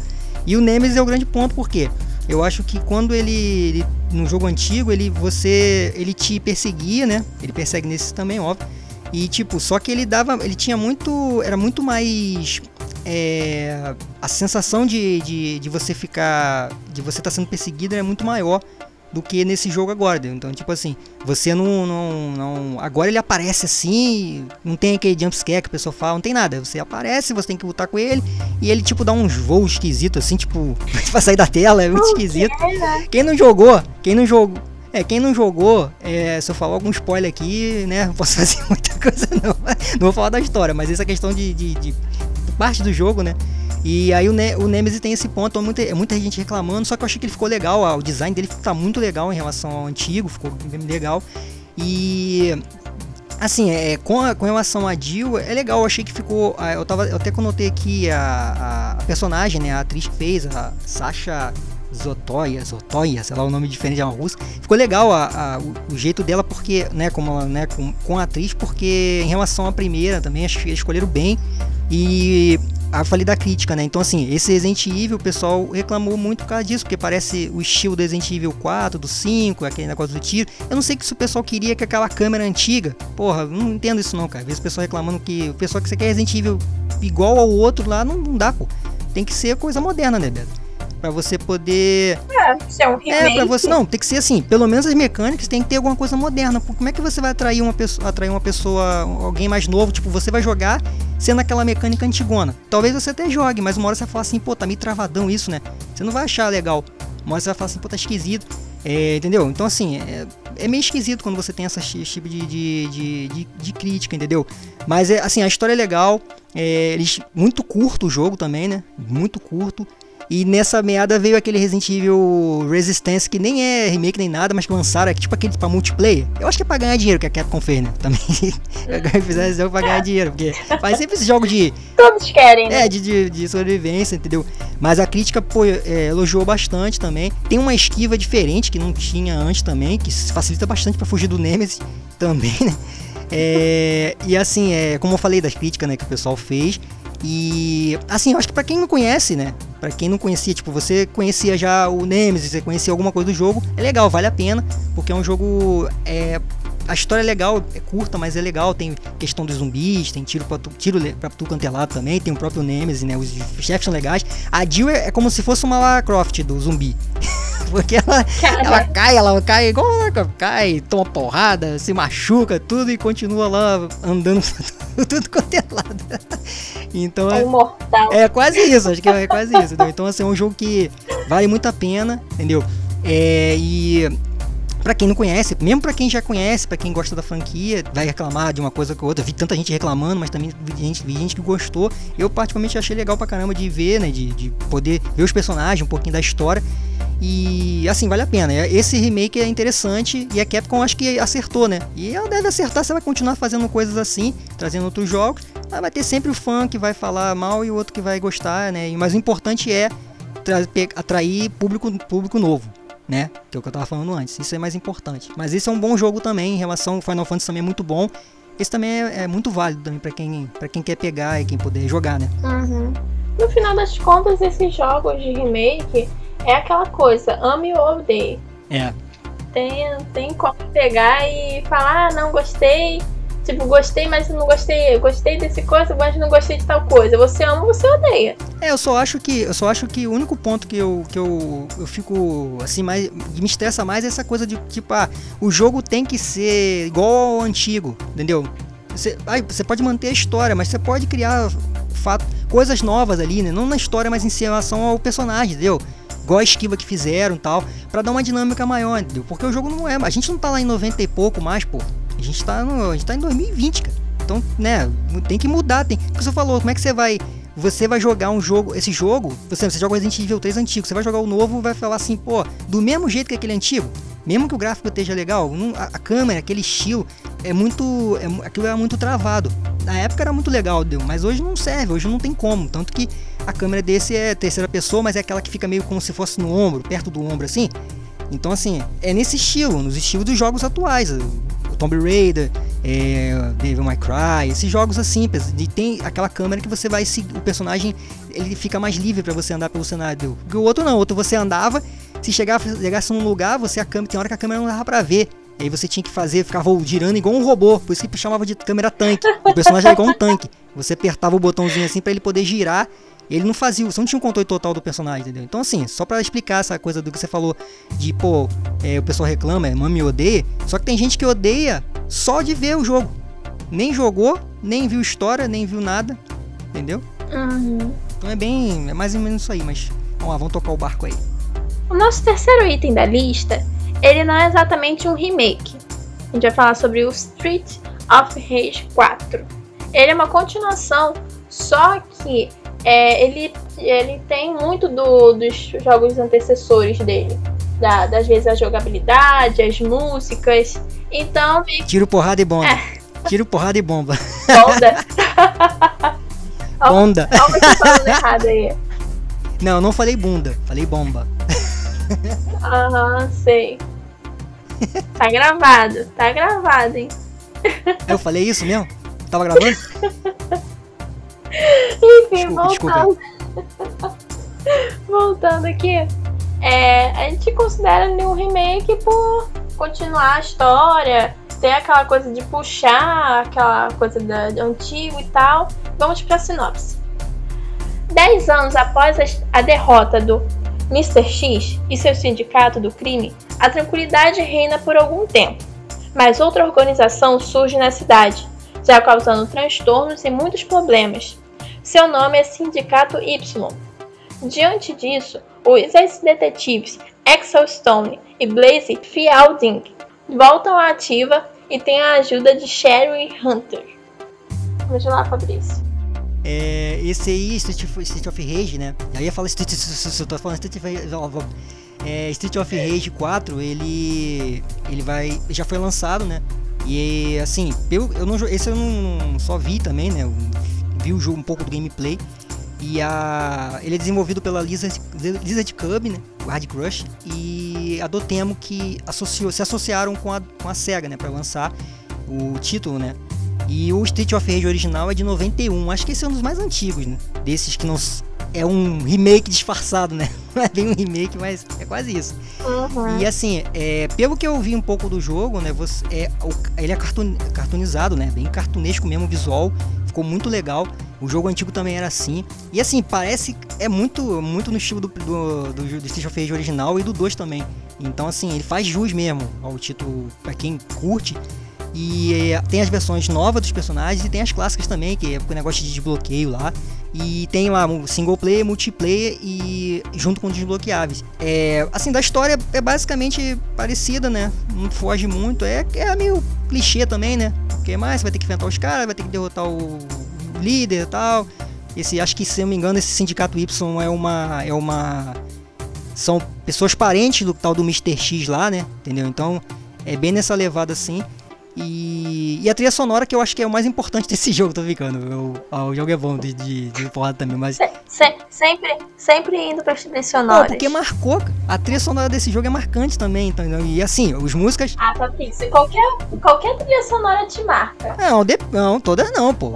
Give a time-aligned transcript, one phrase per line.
[0.46, 1.90] E o Nemesis é o grande ponto, porque
[2.28, 7.24] eu acho que quando ele, ele no jogo antigo, ele você ele te perseguia, né?
[7.42, 8.68] Ele persegue nesse também, óbvio.
[9.14, 12.62] E tipo, só que ele dava, ele tinha muito, era muito mais
[13.06, 18.02] é, a sensação de, de, de, você ficar, de você estar tá sendo perseguido é
[18.02, 18.60] muito maior
[19.14, 20.28] do que nesse jogo agora.
[20.28, 22.80] Então, tipo assim, você não, não, não.
[22.80, 26.64] Agora ele aparece assim, não tem aquele jumpscare que a pessoa fala, não tem nada.
[26.64, 28.24] Você aparece, você tem que lutar com ele,
[28.62, 30.76] e ele, tipo, dá uns voos esquisitos, assim, tipo,
[31.12, 32.54] pra sair da tela, é muito esquisito.
[33.12, 34.58] Quem não jogou, quem não jogou.
[34.92, 38.64] É, quem não jogou, é, se eu falar algum spoiler aqui, né, não posso fazer
[38.70, 39.56] muita coisa não.
[39.94, 41.96] Não vou falar da história, mas essa questão de, de, de
[42.60, 43.34] parte do jogo, né?
[43.84, 47.04] E aí o, ne o Nemesis tem esse ponto, muita, muita gente reclamando, só que
[47.04, 49.86] eu achei que ele ficou legal, o design dele tá muito legal em relação ao
[49.86, 51.22] antigo, ficou bem legal.
[51.78, 52.56] E
[53.40, 56.56] assim, é, com, a, com relação a Jill, é legal, eu achei que ficou.
[56.74, 59.74] Eu, tava, eu até conotei aqui a, a, personagem, né?
[59.74, 61.54] A atriz que fez, a Sasha
[61.94, 64.38] Zotoya, Zotoya, sei lá o nome diferente de uma russa.
[64.62, 68.24] Ficou legal a, a, o, o, jeito dela, porque, né, como né, com, com a
[68.24, 71.38] atriz, porque em relação à primeira também, acho que escolheram bem.
[71.92, 72.60] E
[72.94, 73.82] a falei da crítica, né?
[73.82, 77.60] Então, assim, esse Resident Evil, o pessoal reclamou muito por causa disso, porque parece o
[77.60, 80.48] estilo do Resident Evil 4, do 5, aquele negócio do tiro.
[80.70, 82.96] Eu não sei que se o pessoal queria que aquela câmera antiga.
[83.16, 84.42] Porra, não entendo isso não, cara.
[84.42, 86.60] Às vezes o pessoal reclamando que o pessoal que você quer Resident Evil
[87.02, 88.68] igual ao outro lá, não, não dá, pô.
[89.12, 90.63] Tem que ser coisa moderna, né, Beto?
[91.04, 92.18] Para você poder.
[92.32, 93.12] É, ser um remake.
[93.12, 93.68] É, pra você.
[93.68, 94.42] Não, tem que ser assim.
[94.42, 96.62] Pelo menos as mecânicas tem que ter alguma coisa moderna.
[96.62, 99.92] Como é que você vai atrair uma pessoa, atrair uma pessoa, alguém mais novo?
[99.92, 100.82] Tipo, você vai jogar
[101.20, 102.56] sendo aquela mecânica antigona.
[102.70, 105.30] Talvez você até jogue, mas uma hora você vai falar assim, pô, tá meio travadão
[105.30, 105.60] isso, né?
[105.94, 106.86] Você não vai achar legal.
[107.26, 108.48] Uma hora você vai falar assim, pô, tá esquisito.
[108.86, 109.50] É, entendeu?
[109.50, 110.26] Então, assim, é,
[110.56, 114.48] é, meio esquisito quando você tem esse tipo de, de, de, de, de crítica, entendeu?
[114.88, 116.22] Mas, é, assim, a história é legal.
[116.56, 118.84] É, eles, muito curto o jogo também, né?
[118.98, 119.86] Muito curto.
[120.30, 124.66] E nessa meada veio aquele Resident Evil Resistance, que nem é remake nem nada, mas
[124.66, 126.26] que lançaram, é tipo aquele pra multiplayer.
[126.40, 127.94] Eu acho que é pra ganhar dinheiro que a Capcom fez, né?
[128.00, 128.20] Também.
[129.22, 131.74] fizeram esse jogo pra ganhar dinheiro, porque faz sempre esse jogo de.
[131.96, 132.86] Todos querem, né?
[132.86, 134.46] É, de, de, de sobrevivência, entendeu?
[134.80, 137.32] Mas a crítica, pô, é, elogiou bastante também.
[137.50, 141.38] Tem uma esquiva diferente que não tinha antes também, que facilita bastante para fugir do
[141.38, 141.80] Nemesis
[142.18, 142.76] também, né?
[143.36, 146.80] É, e assim, é, como eu falei das críticas né, que o pessoal fez,
[147.24, 149.54] e assim, eu acho que para quem não conhece, né?
[149.80, 153.34] Para quem não conhecia, tipo, você conhecia já o Nemesis, você conhecia alguma coisa do
[153.34, 154.64] jogo, é legal, vale a pena,
[154.94, 156.42] porque é um jogo é
[156.88, 158.74] a história é legal, é curta, mas é legal.
[158.74, 162.36] Tem questão dos zumbis, tem tiro pra tu, tiro pra tu cantelado também, tem o
[162.36, 163.16] próprio Nemesis, né?
[163.18, 164.26] Os chefes são legais.
[164.52, 166.96] A Jill é, é como se fosse uma Lara Croft do zumbi.
[167.74, 168.24] Porque ela,
[168.64, 169.88] ela cai, ela cai igual
[170.38, 174.44] cai, toma porrada, se machuca, tudo e continua lá andando
[175.10, 176.04] tudo quanto é lado.
[176.94, 178.14] Então é, mortal.
[178.14, 179.74] é quase isso, acho que é quase isso.
[179.74, 179.90] Entendeu?
[179.90, 180.92] Então assim, é um jogo que
[181.28, 182.64] vale muito a pena, entendeu?
[183.04, 184.08] É, e
[184.84, 188.06] para quem não conhece, mesmo para quem já conhece, para quem gosta da franquia, vai
[188.06, 189.24] reclamar de uma coisa ou outra.
[189.24, 191.90] Vi tanta gente reclamando, mas também vi gente, vi gente que gostou.
[192.18, 195.82] Eu particularmente achei legal pra caramba de ver, né, de, de poder ver os personagens,
[195.82, 196.62] um pouquinho da história.
[197.22, 198.54] E assim, vale a pena.
[198.68, 201.80] Esse remake é interessante e a Capcom acho que acertou, né?
[201.96, 205.44] E ela deve acertar, você vai continuar fazendo coisas assim, trazendo outros jogos.
[205.70, 208.74] Vai ter sempre o fã que vai falar mal e o outro que vai gostar,
[208.74, 208.92] né?
[208.98, 209.90] Mas o importante é
[210.94, 212.70] atrair público, público novo
[213.08, 213.30] né?
[213.50, 214.38] Que é o que eu tava falando antes.
[214.40, 215.32] Isso é mais importante.
[215.38, 217.84] Mas esse é um bom jogo também, em relação ao Final Fantasy também é muito
[217.84, 218.10] bom.
[218.60, 221.58] Esse também é, é muito válido também para quem, pra quem quer pegar e quem
[221.58, 222.30] poder jogar, né?
[222.44, 222.94] Uhum.
[223.40, 226.08] No final das contas, esses jogos de remake
[226.46, 228.40] é aquela coisa, ame ou odeie.
[228.70, 228.94] É.
[229.52, 233.02] Tem, tem como pegar e falar, ah, não gostei,
[233.44, 234.98] Tipo, gostei, mas não gostei.
[235.00, 237.18] Gostei desse coisa, mas não gostei de tal coisa.
[237.18, 238.36] Você ama, você odeia.
[238.62, 239.42] É, eu só acho que.
[239.42, 243.10] Eu só acho que o único ponto que eu, que eu, eu fico assim, mais.
[243.10, 245.10] me estressa mais é essa coisa de, tipo, ah,
[245.42, 248.48] o jogo tem que ser igual ao antigo, entendeu?
[248.90, 251.52] Você, ah, você pode manter a história, mas você pode criar
[251.90, 253.52] fato, coisas novas ali, né?
[253.52, 255.80] Não na história, mas em relação ao personagem, entendeu?
[256.24, 259.26] igual a esquiva que fizeram tal, para dar uma dinâmica maior, entendeu?
[259.28, 261.64] Porque o jogo não é, a gente não tá lá em 90 e pouco mais,
[261.64, 261.80] pô.
[262.18, 263.98] A gente tá no, a gente tá em 2020, cara.
[264.24, 264.90] Então, né,
[265.28, 265.98] tem que mudar, tem.
[266.10, 267.18] O que você falou, como é que você vai
[267.56, 270.94] você vai jogar um jogo, esse jogo, você, você joga Resident Evil 3 antigo, você
[270.94, 273.88] vai jogar o novo, vai falar assim, pô, do mesmo jeito que aquele antigo,
[274.26, 277.06] mesmo que o gráfico esteja legal, não, a, a, câmera, aquele estilo,
[277.44, 279.52] é muito, é, aquilo era muito travado.
[279.84, 282.92] Na época era muito legal, deu, mas hoje não serve, hoje não tem como, tanto
[282.92, 283.08] que
[283.46, 286.40] a câmera desse é terceira pessoa, mas é aquela que fica meio como se fosse
[286.40, 287.70] no ombro, perto do ombro assim.
[288.32, 291.12] Então assim, é nesse estilo, nos estilos dos jogos atuais.
[291.84, 292.50] Tomb Raider,
[292.82, 297.36] é, Devil May Cry, esses jogos assim, de tem aquela câmera que você vai seguir,
[297.36, 297.94] o personagem
[298.32, 300.38] ele fica mais livre para você andar pelo cenário.
[300.54, 301.84] O outro não, o outro você andava,
[302.22, 304.86] se chegava, chegasse num lugar, você a câmera, tem hora que a câmera não dava
[304.86, 305.28] para ver.
[305.60, 308.46] E aí você tinha que fazer, ficava girando igual um robô, por isso que chamava
[308.46, 309.28] de câmera tanque.
[309.44, 310.50] O personagem era igual um tanque.
[310.78, 312.88] Você apertava o botãozinho assim para ele poder girar
[313.30, 315.44] ele não fazia, você não tinha um controle total do personagem, entendeu?
[315.44, 317.56] Então, assim, só para explicar essa coisa do que você falou
[317.98, 318.48] de, pô,
[318.84, 320.46] é, o pessoal reclama, é, mami odeia.
[320.68, 323.10] Só que tem gente que odeia só de ver o jogo.
[323.72, 326.18] Nem jogou, nem viu história, nem viu nada,
[326.70, 327.02] entendeu?
[327.32, 327.92] Uhum.
[328.18, 329.90] Então é bem, é mais ou menos isso aí, mas
[330.20, 331.14] vamos lá, vamos tocar o barco aí.
[331.90, 333.66] O nosso terceiro item da lista,
[334.02, 335.76] ele não é exatamente um remake.
[336.30, 337.78] A gente vai falar sobre o Street
[338.12, 339.46] of Rage 4.
[339.94, 341.14] Ele é uma continuação,
[341.50, 342.50] só que
[342.84, 347.40] é, ele, ele tem muito do, dos jogos antecessores dele.
[347.80, 350.80] Da, das vezes a jogabilidade, as músicas.
[351.12, 351.64] Então.
[351.86, 352.68] Tiro, porrada e bomba.
[352.68, 352.80] É.
[353.28, 354.18] Tiro, porrada e bomba.
[354.48, 355.06] Bonda.
[356.90, 357.30] Bonda.
[357.50, 358.76] Olha que falando errado aí.
[359.62, 361.26] Não, não falei bunda, falei bomba.
[362.62, 363.78] Aham, sei.
[365.14, 367.08] Tá gravado, tá gravado, hein?
[368.08, 368.86] Eu falei isso mesmo?
[369.32, 369.78] Tava gravando?
[372.02, 373.20] Enfim, desculpa, voltando.
[373.56, 374.18] Desculpa.
[375.08, 376.08] voltando aqui.
[376.62, 383.44] É, a gente considera um remake por continuar a história, ter aquela coisa de puxar
[383.46, 385.68] aquela coisa da, antigo e tal.
[385.98, 386.98] Vamos pra sinopse.
[388.14, 390.42] Dez anos após a derrota do
[390.90, 391.24] Mr.
[391.24, 395.64] X e seu sindicato do crime, a tranquilidade reina por algum tempo.
[396.14, 398.48] Mas outra organização surge na cidade,
[398.86, 401.38] já causando transtornos e muitos problemas.
[401.84, 403.68] Seu nome é Sindicato Y.
[404.44, 409.84] Diante disso, os ex-detetives Axel Stone e Blaze Fielding
[410.30, 413.84] voltam à ativa e têm a ajuda de Sherry Hunter.
[414.88, 415.84] Vamos lá, Fabrício.
[416.46, 418.96] É, esse aí, Street of, Street of Rage, né?
[419.14, 419.74] Eu ia falar Street,
[420.20, 420.78] eu tô falando Street
[421.14, 421.46] of,
[422.06, 426.42] é, Street of Rage 4, ele ele vai já foi lançado, né?
[426.86, 430.30] E assim, eu, eu não esse eu não só vi também, né?
[431.04, 432.18] Viu o jogo, um pouco do gameplay.
[432.80, 435.00] E a, ele é desenvolvido pela Lizard,
[435.44, 436.18] Lizard Cub, né?
[436.48, 437.06] Hard Crush.
[437.26, 441.16] E a Dotemo que associou, se associaram com a, com a SEGA, né?
[441.16, 441.72] Pra lançar
[442.28, 443.14] o título, né?
[443.68, 445.92] E o Street of Rage original é de 91.
[445.92, 447.18] Acho que esse é um dos mais antigos, né?
[447.46, 447.96] Desses que não.
[448.54, 450.30] É um remake disfarçado, né?
[450.54, 452.36] Não é bem um remake, mas é quase isso.
[452.64, 453.20] Uhum.
[453.20, 455.74] E assim, é, pelo que eu vi um pouco do jogo, né?
[455.74, 456.32] Você, é,
[456.78, 458.32] ele é cartoon, cartoonizado, né?
[458.34, 459.72] Bem cartunesco mesmo visual
[460.14, 460.88] ficou muito legal.
[461.20, 462.46] O jogo antigo também era assim.
[462.72, 463.58] E assim, parece.
[463.80, 467.12] É muito muito no estilo do, do, do, do Street of Rage original e do
[467.12, 467.66] 2 também.
[468.00, 471.36] Então, assim, ele faz jus mesmo ao título para quem curte.
[471.94, 475.40] E é, tem as versões novas dos personagens e tem as clássicas também, que é
[475.48, 476.74] o negócio de desbloqueio lá.
[477.14, 481.24] E tem lá single player, multiplayer e junto com desbloqueáveis.
[481.40, 484.52] É, assim, da história é basicamente parecida, né?
[484.74, 485.64] Não foge muito.
[485.64, 487.54] É, é meio clichê também, né?
[487.70, 490.00] Porque mais você vai ter que enfrentar os caras, vai ter que derrotar o
[490.60, 491.48] líder e tal.
[491.96, 495.36] Esse, acho que se eu não me engano, esse sindicato Y é uma é uma
[496.16, 498.18] são pessoas parentes do tal do Mr.
[498.18, 498.86] X lá, né?
[499.02, 499.28] Entendeu?
[499.28, 499.62] Então,
[500.06, 501.24] é bem nessa levada assim.
[501.76, 504.74] E, e a trilha sonora que eu acho que é o mais importante desse jogo,
[504.74, 505.32] tô ficando.
[505.32, 507.78] Eu, ah, o jogo é bom de, de, de porrada também, mas.
[507.78, 510.64] Se, se, sempre, sempre indo pra trilhas sonoras.
[510.64, 511.42] Pô, porque marcou.
[511.68, 513.50] A trilha sonora desse jogo é marcante também.
[513.50, 514.96] Então, e assim, os músicas.
[514.98, 516.02] Ah, Patrícia, qualquer,
[516.42, 518.16] qualquer trilha sonora te marca.
[518.18, 519.72] Não, de, não todas não, pô.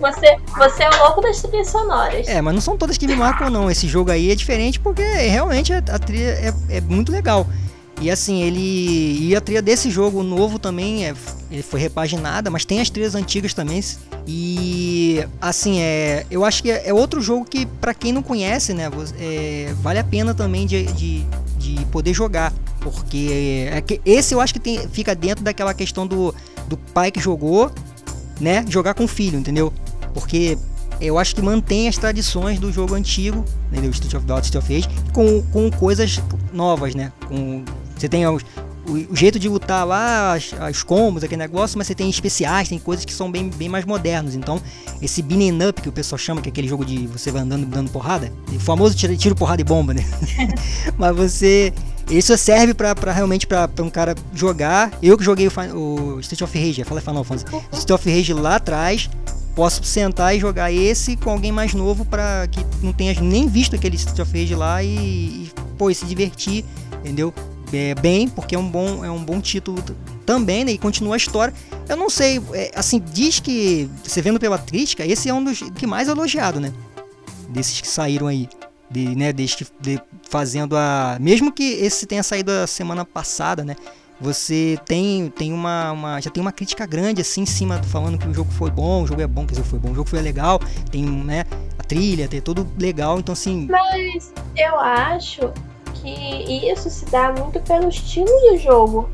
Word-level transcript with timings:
Você, 0.00 0.36
você 0.56 0.82
é 0.84 0.90
o 0.90 0.98
louco 0.98 1.20
das 1.20 1.42
trilhas 1.42 1.68
sonoras. 1.68 2.28
É, 2.28 2.40
mas 2.40 2.54
não 2.54 2.60
são 2.60 2.76
todas 2.76 2.96
que 2.96 3.06
me 3.06 3.16
marcam, 3.16 3.50
não. 3.50 3.70
Esse 3.70 3.88
jogo 3.88 4.10
aí 4.10 4.30
é 4.30 4.34
diferente 4.34 4.78
porque 4.78 5.02
realmente 5.02 5.72
a, 5.72 5.78
a 5.78 5.98
trilha 5.98 6.30
é, 6.68 6.76
é 6.76 6.80
muito 6.80 7.10
legal. 7.10 7.46
E 8.00 8.10
assim, 8.10 8.42
ele. 8.42 9.28
E 9.28 9.36
a 9.36 9.40
trilha 9.40 9.60
desse 9.60 9.90
jogo 9.90 10.22
novo 10.22 10.58
também 10.58 11.06
é, 11.06 11.14
ele 11.50 11.62
foi 11.62 11.78
repaginada, 11.78 12.50
mas 12.50 12.64
tem 12.64 12.80
as 12.80 12.88
trilhas 12.88 13.14
antigas 13.14 13.52
também. 13.52 13.82
E 14.26 15.22
assim, 15.40 15.80
é, 15.80 16.24
eu 16.30 16.44
acho 16.44 16.62
que 16.62 16.70
é, 16.70 16.88
é 16.88 16.94
outro 16.94 17.20
jogo 17.20 17.44
que, 17.44 17.66
para 17.66 17.92
quem 17.92 18.12
não 18.12 18.22
conhece, 18.22 18.72
né, 18.72 18.90
é, 19.18 19.74
vale 19.82 19.98
a 19.98 20.04
pena 20.04 20.34
também 20.34 20.66
de, 20.66 20.84
de, 20.92 21.26
de 21.58 21.84
poder 21.86 22.14
jogar. 22.14 22.52
Porque 22.80 23.68
é, 23.70 23.80
que 23.82 24.00
esse 24.06 24.34
eu 24.34 24.40
acho 24.40 24.54
que 24.54 24.60
tem, 24.60 24.88
fica 24.88 25.14
dentro 25.14 25.44
daquela 25.44 25.74
questão 25.74 26.06
do, 26.06 26.34
do 26.66 26.78
pai 26.78 27.10
que 27.10 27.20
jogou, 27.20 27.70
né? 28.40 28.64
Jogar 28.66 28.94
com 28.94 29.04
o 29.04 29.08
filho, 29.08 29.38
entendeu? 29.38 29.70
Porque 30.14 30.56
eu 31.00 31.18
acho 31.18 31.34
que 31.34 31.42
mantém 31.42 31.88
as 31.88 31.98
tradições 31.98 32.58
do 32.58 32.72
jogo 32.72 32.94
antigo, 32.94 33.44
entendeu? 33.70 33.90
Street 33.90 34.14
of 34.14 34.24
Dots, 34.24 34.46
Street 34.46 34.64
of 34.64 34.74
Rage, 34.74 34.88
com, 35.12 35.42
com 35.52 35.70
coisas 35.70 36.22
novas, 36.52 36.94
né? 36.94 37.12
Com 37.28 37.64
você 38.00 38.08
tem 38.08 38.26
os, 38.26 38.42
o, 38.86 39.12
o, 39.12 39.16
jeito 39.16 39.38
de 39.38 39.48
lutar 39.48 39.86
lá, 39.86 40.32
as, 40.32 40.52
as 40.58 40.82
combos, 40.82 41.22
aquele 41.22 41.40
negócio, 41.40 41.76
mas 41.76 41.86
você 41.86 41.94
tem 41.94 42.08
especiais, 42.08 42.68
tem 42.68 42.78
coisas 42.78 43.04
que 43.04 43.12
são 43.12 43.30
bem, 43.30 43.50
bem 43.50 43.68
mais 43.68 43.84
modernos. 43.84 44.34
Então, 44.34 44.60
esse 45.02 45.22
beating 45.22 45.62
up 45.62 45.80
que 45.80 45.88
o 45.88 45.92
pessoal 45.92 46.18
chama, 46.18 46.40
que 46.40 46.48
é 46.48 46.52
aquele 46.52 46.68
jogo 46.68 46.84
de 46.84 47.06
você 47.06 47.30
vai 47.30 47.42
andando 47.42 47.66
dando 47.66 47.90
porrada, 47.90 48.32
o 48.48 48.58
famoso 48.58 48.94
tiro, 48.96 49.16
tiro 49.16 49.34
porrada 49.34 49.60
e 49.60 49.64
bomba, 49.64 49.94
né? 49.94 50.04
mas 50.96 51.14
você. 51.14 51.72
Isso 52.10 52.36
serve 52.36 52.74
pra, 52.74 52.92
pra 52.92 53.12
realmente 53.12 53.46
pra, 53.46 53.68
pra, 53.68 53.84
um 53.84 53.90
cara 53.90 54.16
jogar. 54.34 54.90
Eu 55.00 55.16
que 55.16 55.22
joguei 55.22 55.46
o, 55.46 56.16
o 56.16 56.20
Street 56.20 56.42
of 56.42 56.58
Rage, 56.58 56.82
fala 56.82 57.00
Final 57.00 57.22
Fantasy. 57.22 57.46
Street 57.70 57.90
of 57.90 58.10
Rage 58.10 58.32
lá 58.32 58.56
atrás, 58.56 59.08
posso 59.54 59.84
sentar 59.84 60.34
e 60.34 60.40
jogar 60.40 60.72
esse 60.72 61.16
com 61.16 61.30
alguém 61.30 61.52
mais 61.52 61.72
novo 61.72 62.04
para 62.04 62.48
que 62.48 62.66
não 62.82 62.92
tenha 62.92 63.14
nem 63.20 63.46
visto 63.46 63.76
aquele 63.76 63.94
Street 63.94 64.18
of 64.18 64.36
Rage 64.36 64.56
lá 64.56 64.82
e, 64.82 64.88
e 64.88 65.52
pô, 65.78 65.88
e 65.88 65.94
se 65.94 66.04
divertir, 66.04 66.64
entendeu? 66.98 67.32
É, 67.72 67.94
bem, 67.94 68.28
porque 68.28 68.54
é 68.54 68.58
um 68.58 68.68
bom, 68.68 69.04
é 69.04 69.10
um 69.10 69.22
bom 69.22 69.40
título 69.40 69.82
também, 70.26 70.64
né? 70.64 70.72
E 70.72 70.78
continua 70.78 71.14
a 71.14 71.16
história. 71.16 71.54
Eu 71.88 71.96
não 71.96 72.08
sei, 72.10 72.40
é, 72.52 72.70
assim, 72.74 73.02
diz 73.12 73.40
que, 73.40 73.90
você 74.02 74.20
vendo 74.22 74.38
pela 74.38 74.58
crítica, 74.58 75.04
esse 75.04 75.28
é 75.28 75.34
um 75.34 75.42
dos 75.42 75.60
que 75.74 75.86
mais 75.86 76.08
elogiado, 76.08 76.60
né? 76.60 76.72
Desses 77.48 77.80
que 77.80 77.88
saíram 77.88 78.26
aí. 78.26 78.48
De, 78.92 79.14
né, 79.14 79.32
desde 79.32 79.58
que, 79.58 79.66
de, 79.80 80.02
fazendo 80.28 80.76
a. 80.76 81.16
Mesmo 81.20 81.52
que 81.52 81.62
esse 81.62 82.06
tenha 82.06 82.24
saído 82.24 82.50
a 82.50 82.66
semana 82.66 83.04
passada, 83.04 83.64
né? 83.64 83.76
Você 84.20 84.78
tem, 84.84 85.30
tem 85.30 85.52
uma, 85.52 85.92
uma, 85.92 86.20
Já 86.20 86.28
tem 86.28 86.42
uma 86.42 86.52
crítica 86.52 86.84
grande 86.86 87.22
assim 87.22 87.42
em 87.42 87.46
cima, 87.46 87.82
falando 87.84 88.18
que 88.18 88.28
o 88.28 88.34
jogo 88.34 88.50
foi 88.50 88.70
bom, 88.70 89.04
o 89.04 89.06
jogo 89.06 89.22
é 89.22 89.26
bom, 89.26 89.46
quer 89.46 89.52
dizer, 89.52 89.64
foi 89.64 89.78
bom, 89.78 89.92
o 89.92 89.94
jogo 89.94 90.08
foi 90.08 90.20
legal, 90.20 90.60
tem 90.90 91.04
né, 91.04 91.44
a 91.78 91.82
trilha, 91.82 92.28
tem 92.28 92.40
tudo 92.40 92.68
legal, 92.78 93.18
então 93.18 93.32
assim. 93.32 93.66
Mas 93.70 94.32
eu 94.56 94.78
acho 94.78 95.52
que 96.00 96.70
isso 96.70 96.90
se 96.90 97.04
dá 97.06 97.32
muito 97.32 97.60
pelo 97.60 97.88
estilo 97.88 98.26
do 98.26 98.58
jogo. 98.58 99.08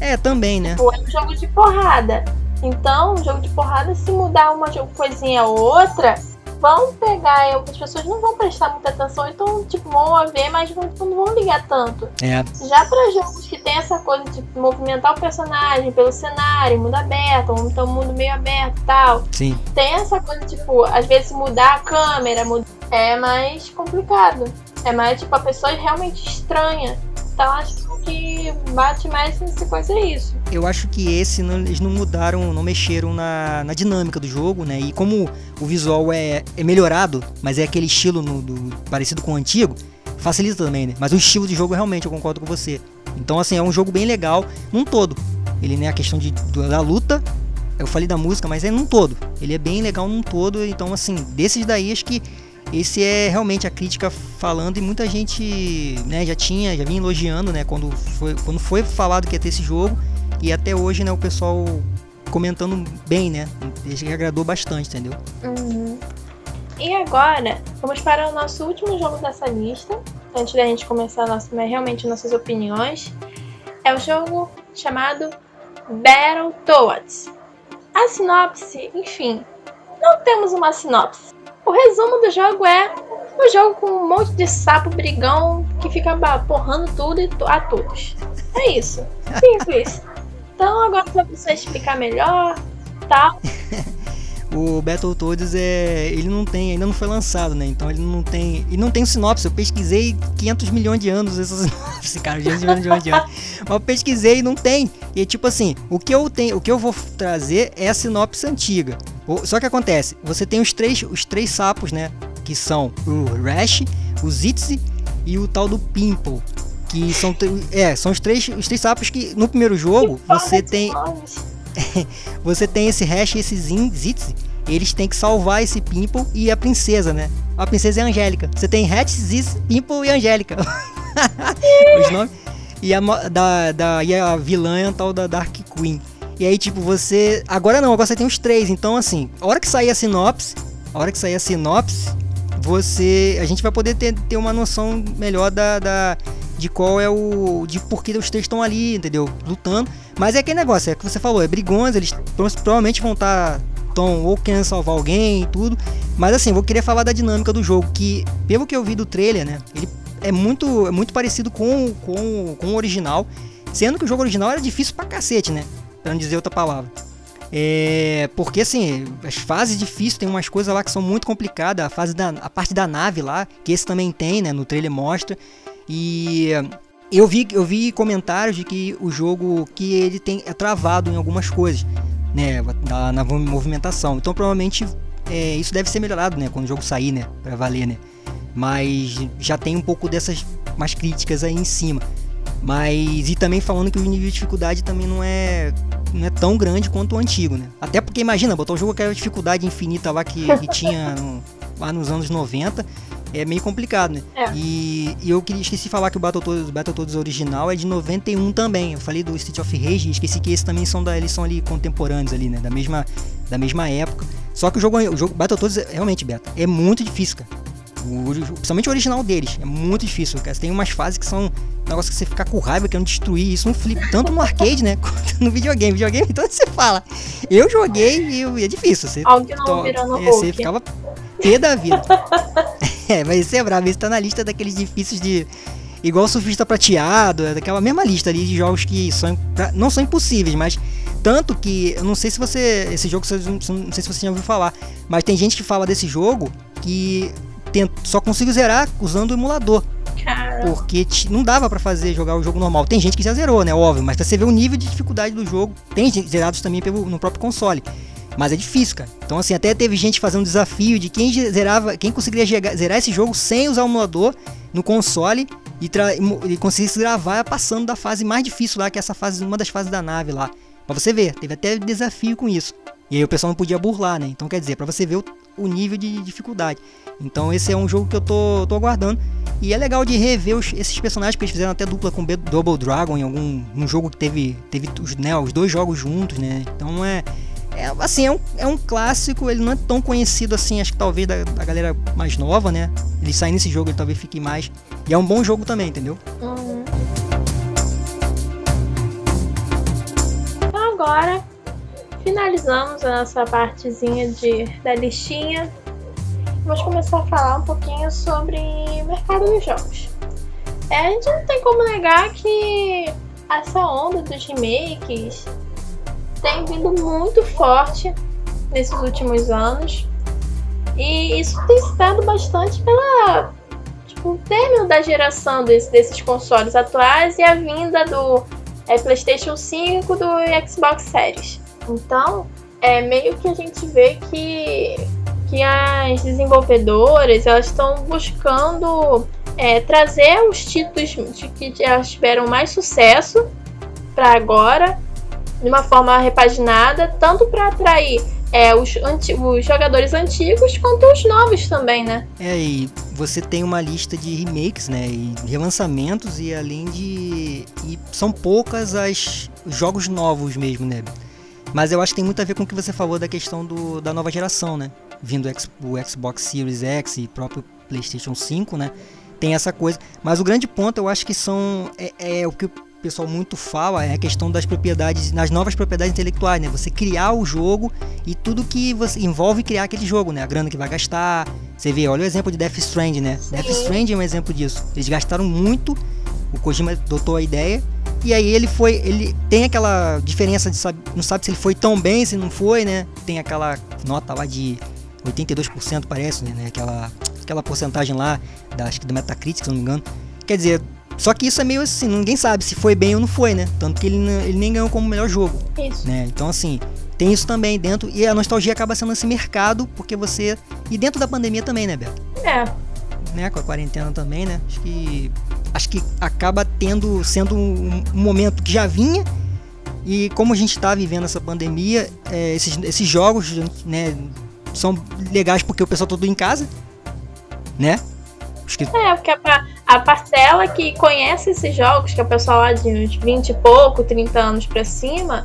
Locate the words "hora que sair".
139.46-139.90, 140.98-141.34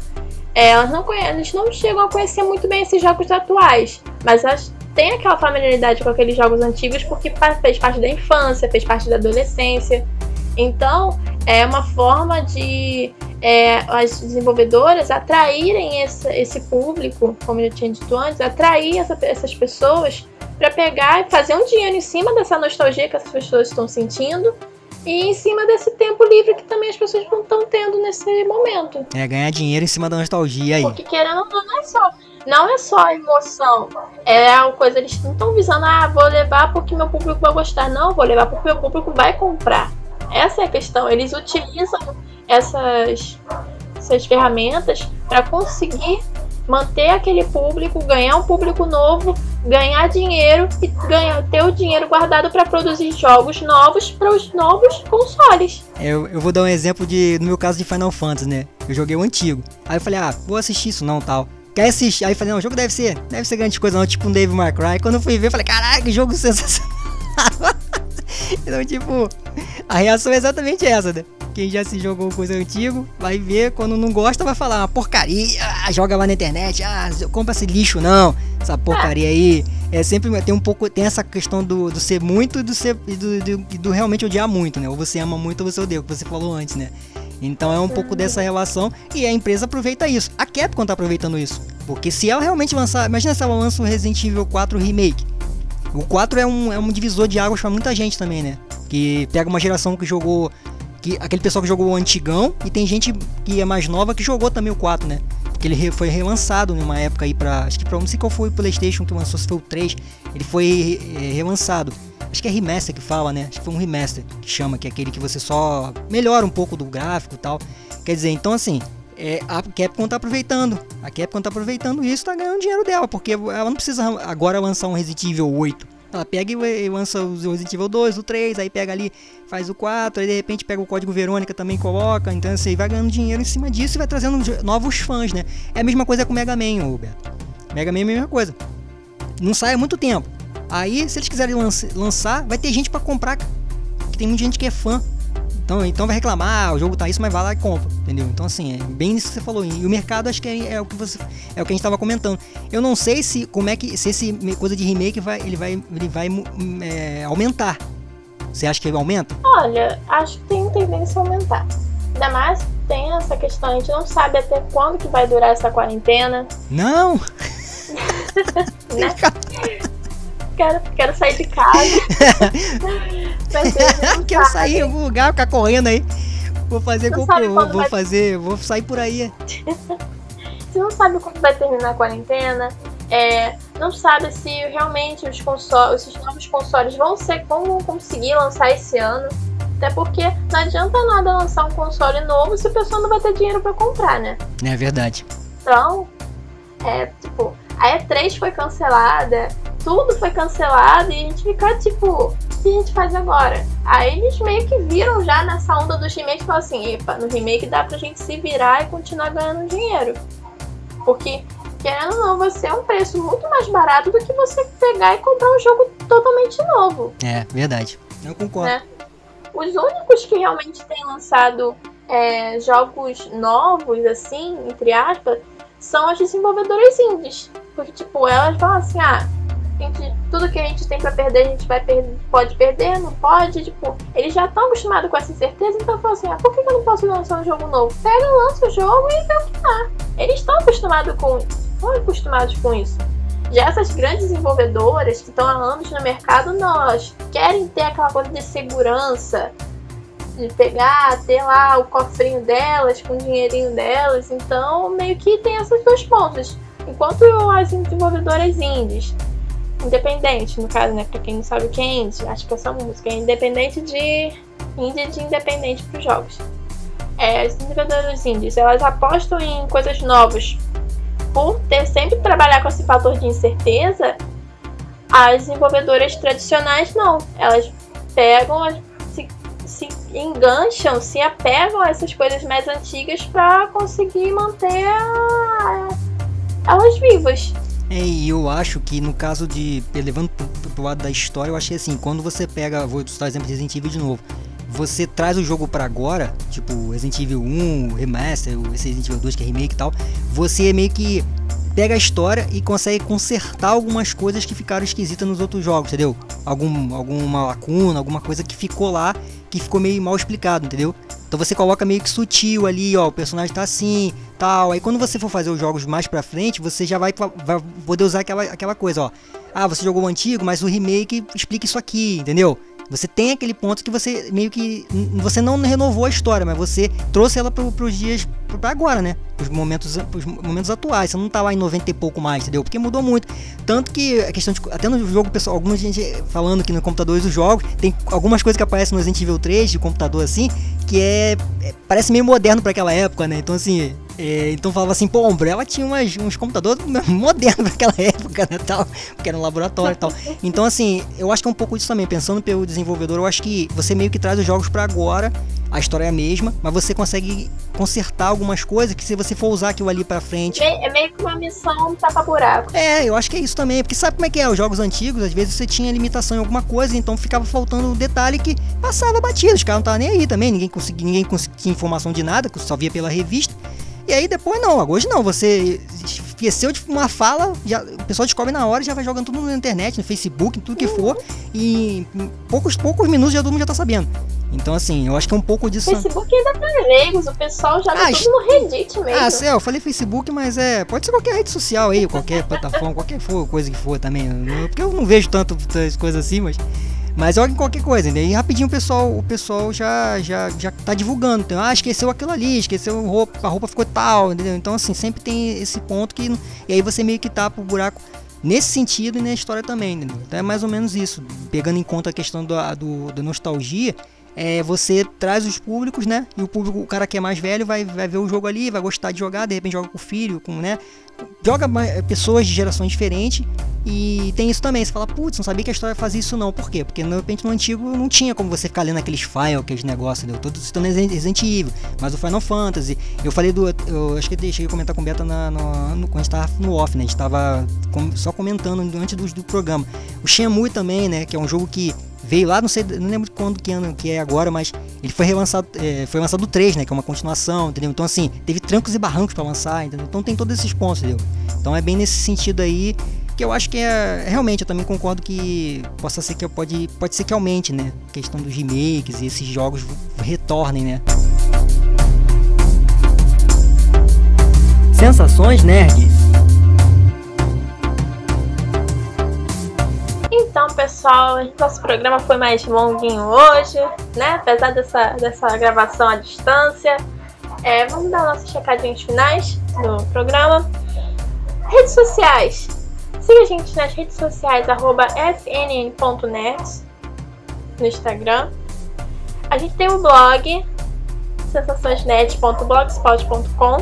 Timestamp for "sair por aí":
178.58-179.31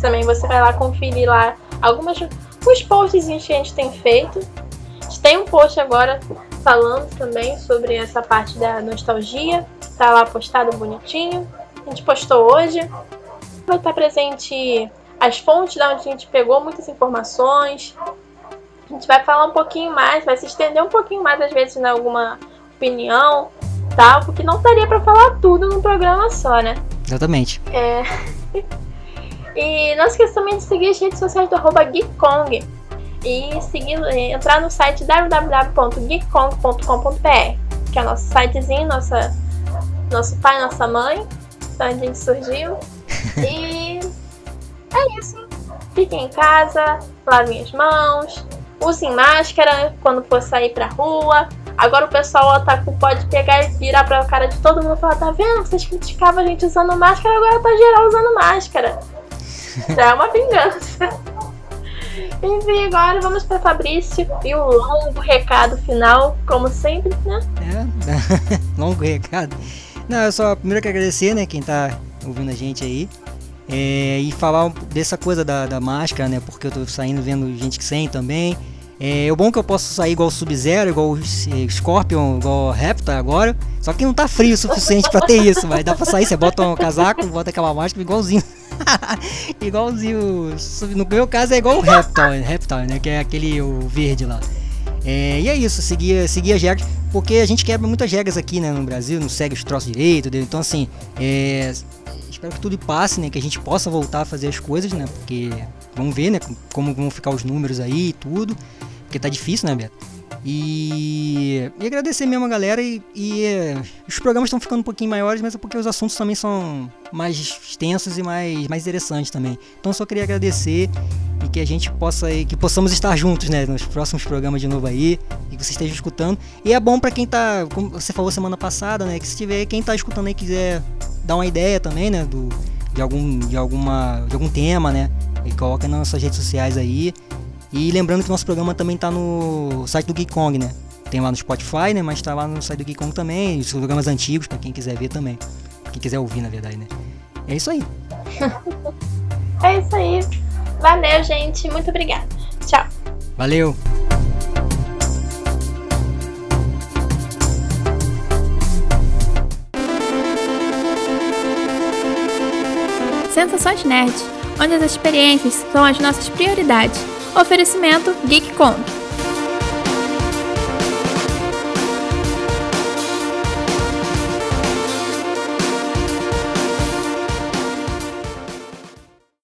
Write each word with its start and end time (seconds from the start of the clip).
Também 0.00 0.24
você 0.24 0.46
vai 0.46 0.60
lá 0.60 0.72
conferir 0.74 1.28
lá 1.28 1.56
algumas 1.82 2.16
os 2.66 2.82
posts 2.82 3.26
que 3.26 3.32
a 3.32 3.38
gente 3.38 3.74
tem 3.74 3.90
feito 3.90 4.40
tem 5.28 5.36
um 5.36 5.44
post 5.44 5.78
agora 5.78 6.18
falando 6.64 7.06
também 7.18 7.58
sobre 7.58 7.94
essa 7.94 8.22
parte 8.22 8.58
da 8.58 8.80
nostalgia. 8.80 9.66
Tá 9.98 10.10
lá 10.10 10.24
postado 10.24 10.74
bonitinho. 10.78 11.46
A 11.86 11.90
gente 11.90 12.02
postou 12.02 12.50
hoje. 12.50 12.80
Vai 13.66 13.76
estar 13.76 13.92
presente 13.92 14.90
as 15.20 15.38
fontes 15.38 15.76
da 15.76 15.90
onde 15.90 16.00
a 16.00 16.12
gente 16.12 16.26
pegou 16.28 16.62
muitas 16.62 16.88
informações. 16.88 17.94
A 18.88 18.94
gente 18.94 19.06
vai 19.06 19.22
falar 19.22 19.48
um 19.48 19.50
pouquinho 19.50 19.94
mais, 19.94 20.24
vai 20.24 20.34
se 20.38 20.46
estender 20.46 20.82
um 20.82 20.88
pouquinho 20.88 21.22
mais 21.22 21.38
às 21.42 21.52
vezes 21.52 21.76
em 21.76 21.84
alguma 21.84 22.38
opinião, 22.74 23.48
tal, 23.94 24.24
porque 24.24 24.42
não 24.42 24.62
daria 24.62 24.86
para 24.86 25.02
falar 25.02 25.38
tudo 25.42 25.68
num 25.68 25.82
programa 25.82 26.30
só, 26.30 26.62
né? 26.62 26.74
Exatamente. 27.06 27.60
É. 27.70 28.02
e 29.54 29.94
não 29.94 30.06
esqueça 30.06 30.32
também 30.32 30.56
de 30.56 30.62
seguir 30.62 30.88
as 30.88 30.98
redes 30.98 31.18
sociais 31.18 31.50
do 31.50 31.54
arroba 31.54 31.84
Geekong 31.84 32.77
e 33.24 33.60
seguir, 33.62 33.98
entrar 34.30 34.60
no 34.60 34.70
site 34.70 35.04
www.geekkong.com.br, 35.04 37.92
que 37.92 37.98
é 37.98 38.02
o 38.02 38.04
nosso 38.04 38.24
sitezinho, 38.24 38.86
nossa, 38.86 39.34
nosso 40.10 40.36
pai, 40.38 40.60
nossa 40.60 40.86
mãe, 40.86 41.26
da 41.76 41.86
onde 41.86 41.94
a 41.94 42.06
gente 42.06 42.18
surgiu. 42.18 42.76
E 43.38 43.98
é 44.94 45.18
isso. 45.18 45.48
Fiquem 45.94 46.24
em 46.24 46.28
casa, 46.28 46.98
lavem 47.26 47.62
as 47.62 47.72
mãos, 47.72 48.44
usem 48.80 49.14
máscara 49.14 49.94
quando 50.02 50.22
for 50.24 50.42
sair 50.42 50.70
pra 50.70 50.88
rua. 50.88 51.48
Agora 51.76 52.06
o 52.06 52.08
pessoal 52.08 52.56
otaku 52.56 52.92
pode 52.98 53.24
pegar 53.26 53.64
e 53.64 53.68
virar 53.76 54.04
pra 54.04 54.24
cara 54.24 54.46
de 54.46 54.58
todo 54.58 54.82
mundo 54.82 54.96
e 54.96 55.00
falar: 55.00 55.16
tá 55.16 55.30
vendo? 55.30 55.64
Vocês 55.64 55.84
criticavam 55.84 56.42
a 56.42 56.46
gente 56.46 56.66
usando 56.66 56.96
máscara, 56.96 57.36
agora 57.36 57.60
tá 57.60 57.76
geral 57.76 58.08
usando 58.08 58.34
máscara. 58.34 58.98
Já 59.94 60.10
é 60.10 60.14
uma 60.14 60.28
vingança. 60.28 61.08
Enfim, 62.42 62.86
agora 62.86 63.20
vamos 63.20 63.44
para 63.44 63.58
Fabrício 63.58 64.26
e 64.44 64.54
o 64.54 64.64
longo 64.64 65.20
recado 65.20 65.76
final, 65.78 66.36
como 66.46 66.68
sempre, 66.68 67.14
né? 67.24 67.40
É, 67.60 68.58
longo 68.80 69.02
recado. 69.02 69.56
Não, 70.08 70.18
eu 70.18 70.32
só 70.32 70.56
primeiro 70.56 70.82
quero 70.82 70.96
agradecer, 70.96 71.34
né, 71.34 71.46
quem 71.46 71.62
tá 71.62 71.98
ouvindo 72.24 72.50
a 72.50 72.54
gente 72.54 72.84
aí. 72.84 73.08
É, 73.68 74.18
e 74.20 74.32
falar 74.32 74.70
dessa 74.92 75.18
coisa 75.18 75.44
da, 75.44 75.66
da 75.66 75.78
máscara, 75.78 76.28
né? 76.28 76.40
Porque 76.44 76.66
eu 76.66 76.70
tô 76.70 76.86
saindo 76.86 77.20
vendo 77.20 77.54
gente 77.58 77.78
que 77.78 77.84
sem 77.84 78.08
também. 78.08 78.56
É, 79.00 79.30
o 79.30 79.36
bom 79.36 79.48
é 79.48 79.52
que 79.52 79.58
eu 79.58 79.64
posso 79.64 79.94
sair 79.94 80.12
igual 80.12 80.30
Sub-Zero, 80.30 80.90
igual 80.90 81.16
Scorpion, 81.70 82.38
igual 82.38 82.72
Raptor 82.72 83.14
agora. 83.14 83.56
Só 83.80 83.92
que 83.92 84.04
não 84.04 84.12
tá 84.12 84.26
frio 84.26 84.54
o 84.54 84.56
suficiente 84.56 85.08
para 85.10 85.20
ter 85.20 85.40
isso, 85.42 85.66
mas 85.66 85.84
dá 85.84 85.94
pra 85.94 86.04
sair, 86.04 86.26
você 86.26 86.36
bota 86.36 86.62
um 86.66 86.74
casaco, 86.74 87.24
bota 87.26 87.50
aquela 87.50 87.72
máscara 87.72 88.02
igualzinho. 88.02 88.42
Igualzinho. 89.60 90.54
No 90.94 91.06
meu 91.06 91.26
caso 91.26 91.54
é 91.54 91.58
igual 91.58 91.78
o 91.78 91.80
Reptile, 91.80 92.42
Reptile, 92.42 92.86
né? 92.86 92.98
Que 92.98 93.08
é 93.08 93.18
aquele 93.18 93.60
o 93.60 93.80
verde 93.88 94.24
lá. 94.24 94.40
É, 95.04 95.40
e 95.40 95.48
é 95.48 95.54
isso, 95.54 95.80
seguir, 95.80 96.28
seguir 96.28 96.52
as 96.52 96.62
regras, 96.62 96.86
porque 97.12 97.36
a 97.36 97.46
gente 97.46 97.64
quebra 97.64 97.86
muitas 97.86 98.10
regras 98.10 98.36
aqui 98.36 98.60
né, 98.60 98.72
no 98.72 98.82
Brasil, 98.82 99.18
não 99.20 99.28
segue 99.28 99.54
os 99.54 99.64
troços 99.64 99.90
direito, 99.90 100.28
então 100.36 100.60
assim, 100.60 100.88
é, 101.18 101.72
espero 102.38 102.54
que 102.54 102.60
tudo 102.60 102.78
passe, 102.78 103.20
né, 103.20 103.28
que 103.28 103.38
a 103.38 103.42
gente 103.42 103.58
possa 103.58 103.90
voltar 103.90 104.20
a 104.20 104.24
fazer 104.24 104.46
as 104.46 104.60
coisas, 104.60 104.92
né, 104.92 105.06
porque 105.06 105.50
vamos 105.94 106.14
ver, 106.14 106.30
né, 106.30 106.38
como 106.72 106.94
vão 106.94 107.10
ficar 107.10 107.30
os 107.30 107.42
números 107.42 107.80
aí 107.80 108.10
e 108.10 108.12
tudo, 108.12 108.56
porque 109.04 109.18
tá 109.18 109.28
difícil, 109.28 109.68
né, 109.68 109.74
Beto? 109.74 110.18
E, 110.44 111.68
e 111.80 111.86
agradecer 111.86 112.24
mesmo 112.24 112.44
a 112.44 112.48
galera. 112.48 112.80
E, 112.80 113.02
e 113.12 113.42
é, 113.44 113.76
os 114.06 114.20
programas 114.20 114.46
estão 114.48 114.60
ficando 114.60 114.80
um 114.80 114.82
pouquinho 114.84 115.10
maiores, 115.10 115.42
mas 115.42 115.54
é 115.54 115.58
porque 115.58 115.76
os 115.76 115.86
assuntos 115.86 116.14
também 116.14 116.36
são 116.36 116.90
mais 117.10 117.36
extensos 117.36 118.16
e 118.18 118.22
mais, 118.22 118.68
mais 118.68 118.82
interessantes 118.82 119.32
também. 119.32 119.58
Então 119.80 119.92
só 119.92 120.06
queria 120.06 120.22
agradecer 120.22 120.88
e 121.44 121.48
que 121.48 121.58
a 121.58 121.66
gente 121.66 121.90
possa 121.92 122.28
que 122.44 122.56
possamos 122.56 122.92
estar 122.92 123.16
juntos, 123.16 123.48
né, 123.48 123.66
nos 123.66 123.82
próximos 123.82 124.22
programas 124.22 124.60
de 124.60 124.68
novo 124.68 124.86
aí, 124.86 125.18
e 125.50 125.56
que 125.56 125.64
você 125.64 125.72
esteja 125.72 125.92
escutando. 125.92 126.38
E 126.64 126.72
é 126.72 126.78
bom 126.78 127.00
para 127.00 127.10
quem 127.10 127.26
tá, 127.26 127.66
como 127.74 127.90
você 127.90 128.12
falou 128.12 128.30
semana 128.30 128.56
passada, 128.56 129.04
né, 129.04 129.18
que 129.18 129.26
se 129.26 129.36
tiver 129.36 129.66
quem 129.66 129.82
tá 129.82 129.94
escutando 129.94 130.28
aí 130.28 130.34
quiser 130.34 130.82
dar 131.28 131.36
uma 131.36 131.46
ideia 131.46 131.78
também, 131.78 132.08
né, 132.08 132.24
do 132.24 132.48
de 132.94 133.02
algum 133.02 133.38
de 133.38 133.56
alguma 133.56 134.24
de 134.26 134.34
algum 134.34 134.48
tema, 134.48 134.90
né, 134.90 135.10
e 135.44 135.52
coloca 135.52 135.86
nas 135.86 135.98
nossas 135.98 136.22
redes 136.22 136.38
sociais 136.38 136.76
aí. 136.78 137.12
E 137.70 137.90
lembrando 137.92 138.24
que 138.24 138.30
nosso 138.30 138.46
programa 138.46 138.74
também 138.74 138.96
tá 138.96 139.10
no 139.10 139.86
site 139.86 140.06
do 140.06 140.14
Geek 140.14 140.32
Kong, 140.32 140.58
né? 140.58 140.72
Tem 141.10 141.20
lá 141.20 141.30
no 141.30 141.36
Spotify, 141.36 141.92
né, 141.94 142.00
mas 142.00 142.22
tá 142.22 142.34
lá 142.34 142.48
no 142.48 142.62
site 142.62 142.78
do 142.78 142.84
Geek 142.86 142.98
Kong 142.98 143.12
também, 143.12 143.60
os 143.60 143.70
programas 143.70 144.06
antigos 144.06 144.46
para 144.46 144.56
quem 144.56 144.72
quiser 144.72 144.96
ver 144.96 145.08
também. 145.08 145.38
Quem 145.92 146.00
quiser 146.00 146.18
ouvir, 146.18 146.40
na 146.40 146.48
verdade, 146.48 146.78
né? 146.78 146.86
É 147.46 147.54
isso 147.54 147.70
aí. 147.70 147.82
é 149.62 149.78
isso 149.78 149.96
aí. 149.96 150.20
Valeu, 150.80 151.22
gente. 151.24 151.68
Muito 151.70 151.90
obrigada. 151.90 152.26
Tchau. 152.66 152.86
Valeu. 153.36 153.76
Sensações 163.38 163.84
Nerd, 163.84 164.12
onde 164.60 164.74
as 164.74 164.82
experiências 164.82 165.64
são 165.70 165.84
as 165.84 166.00
nossas 166.00 166.28
prioridades. 166.28 167.00
Oferecimento 167.40 168.12
GeekCon. 168.26 168.74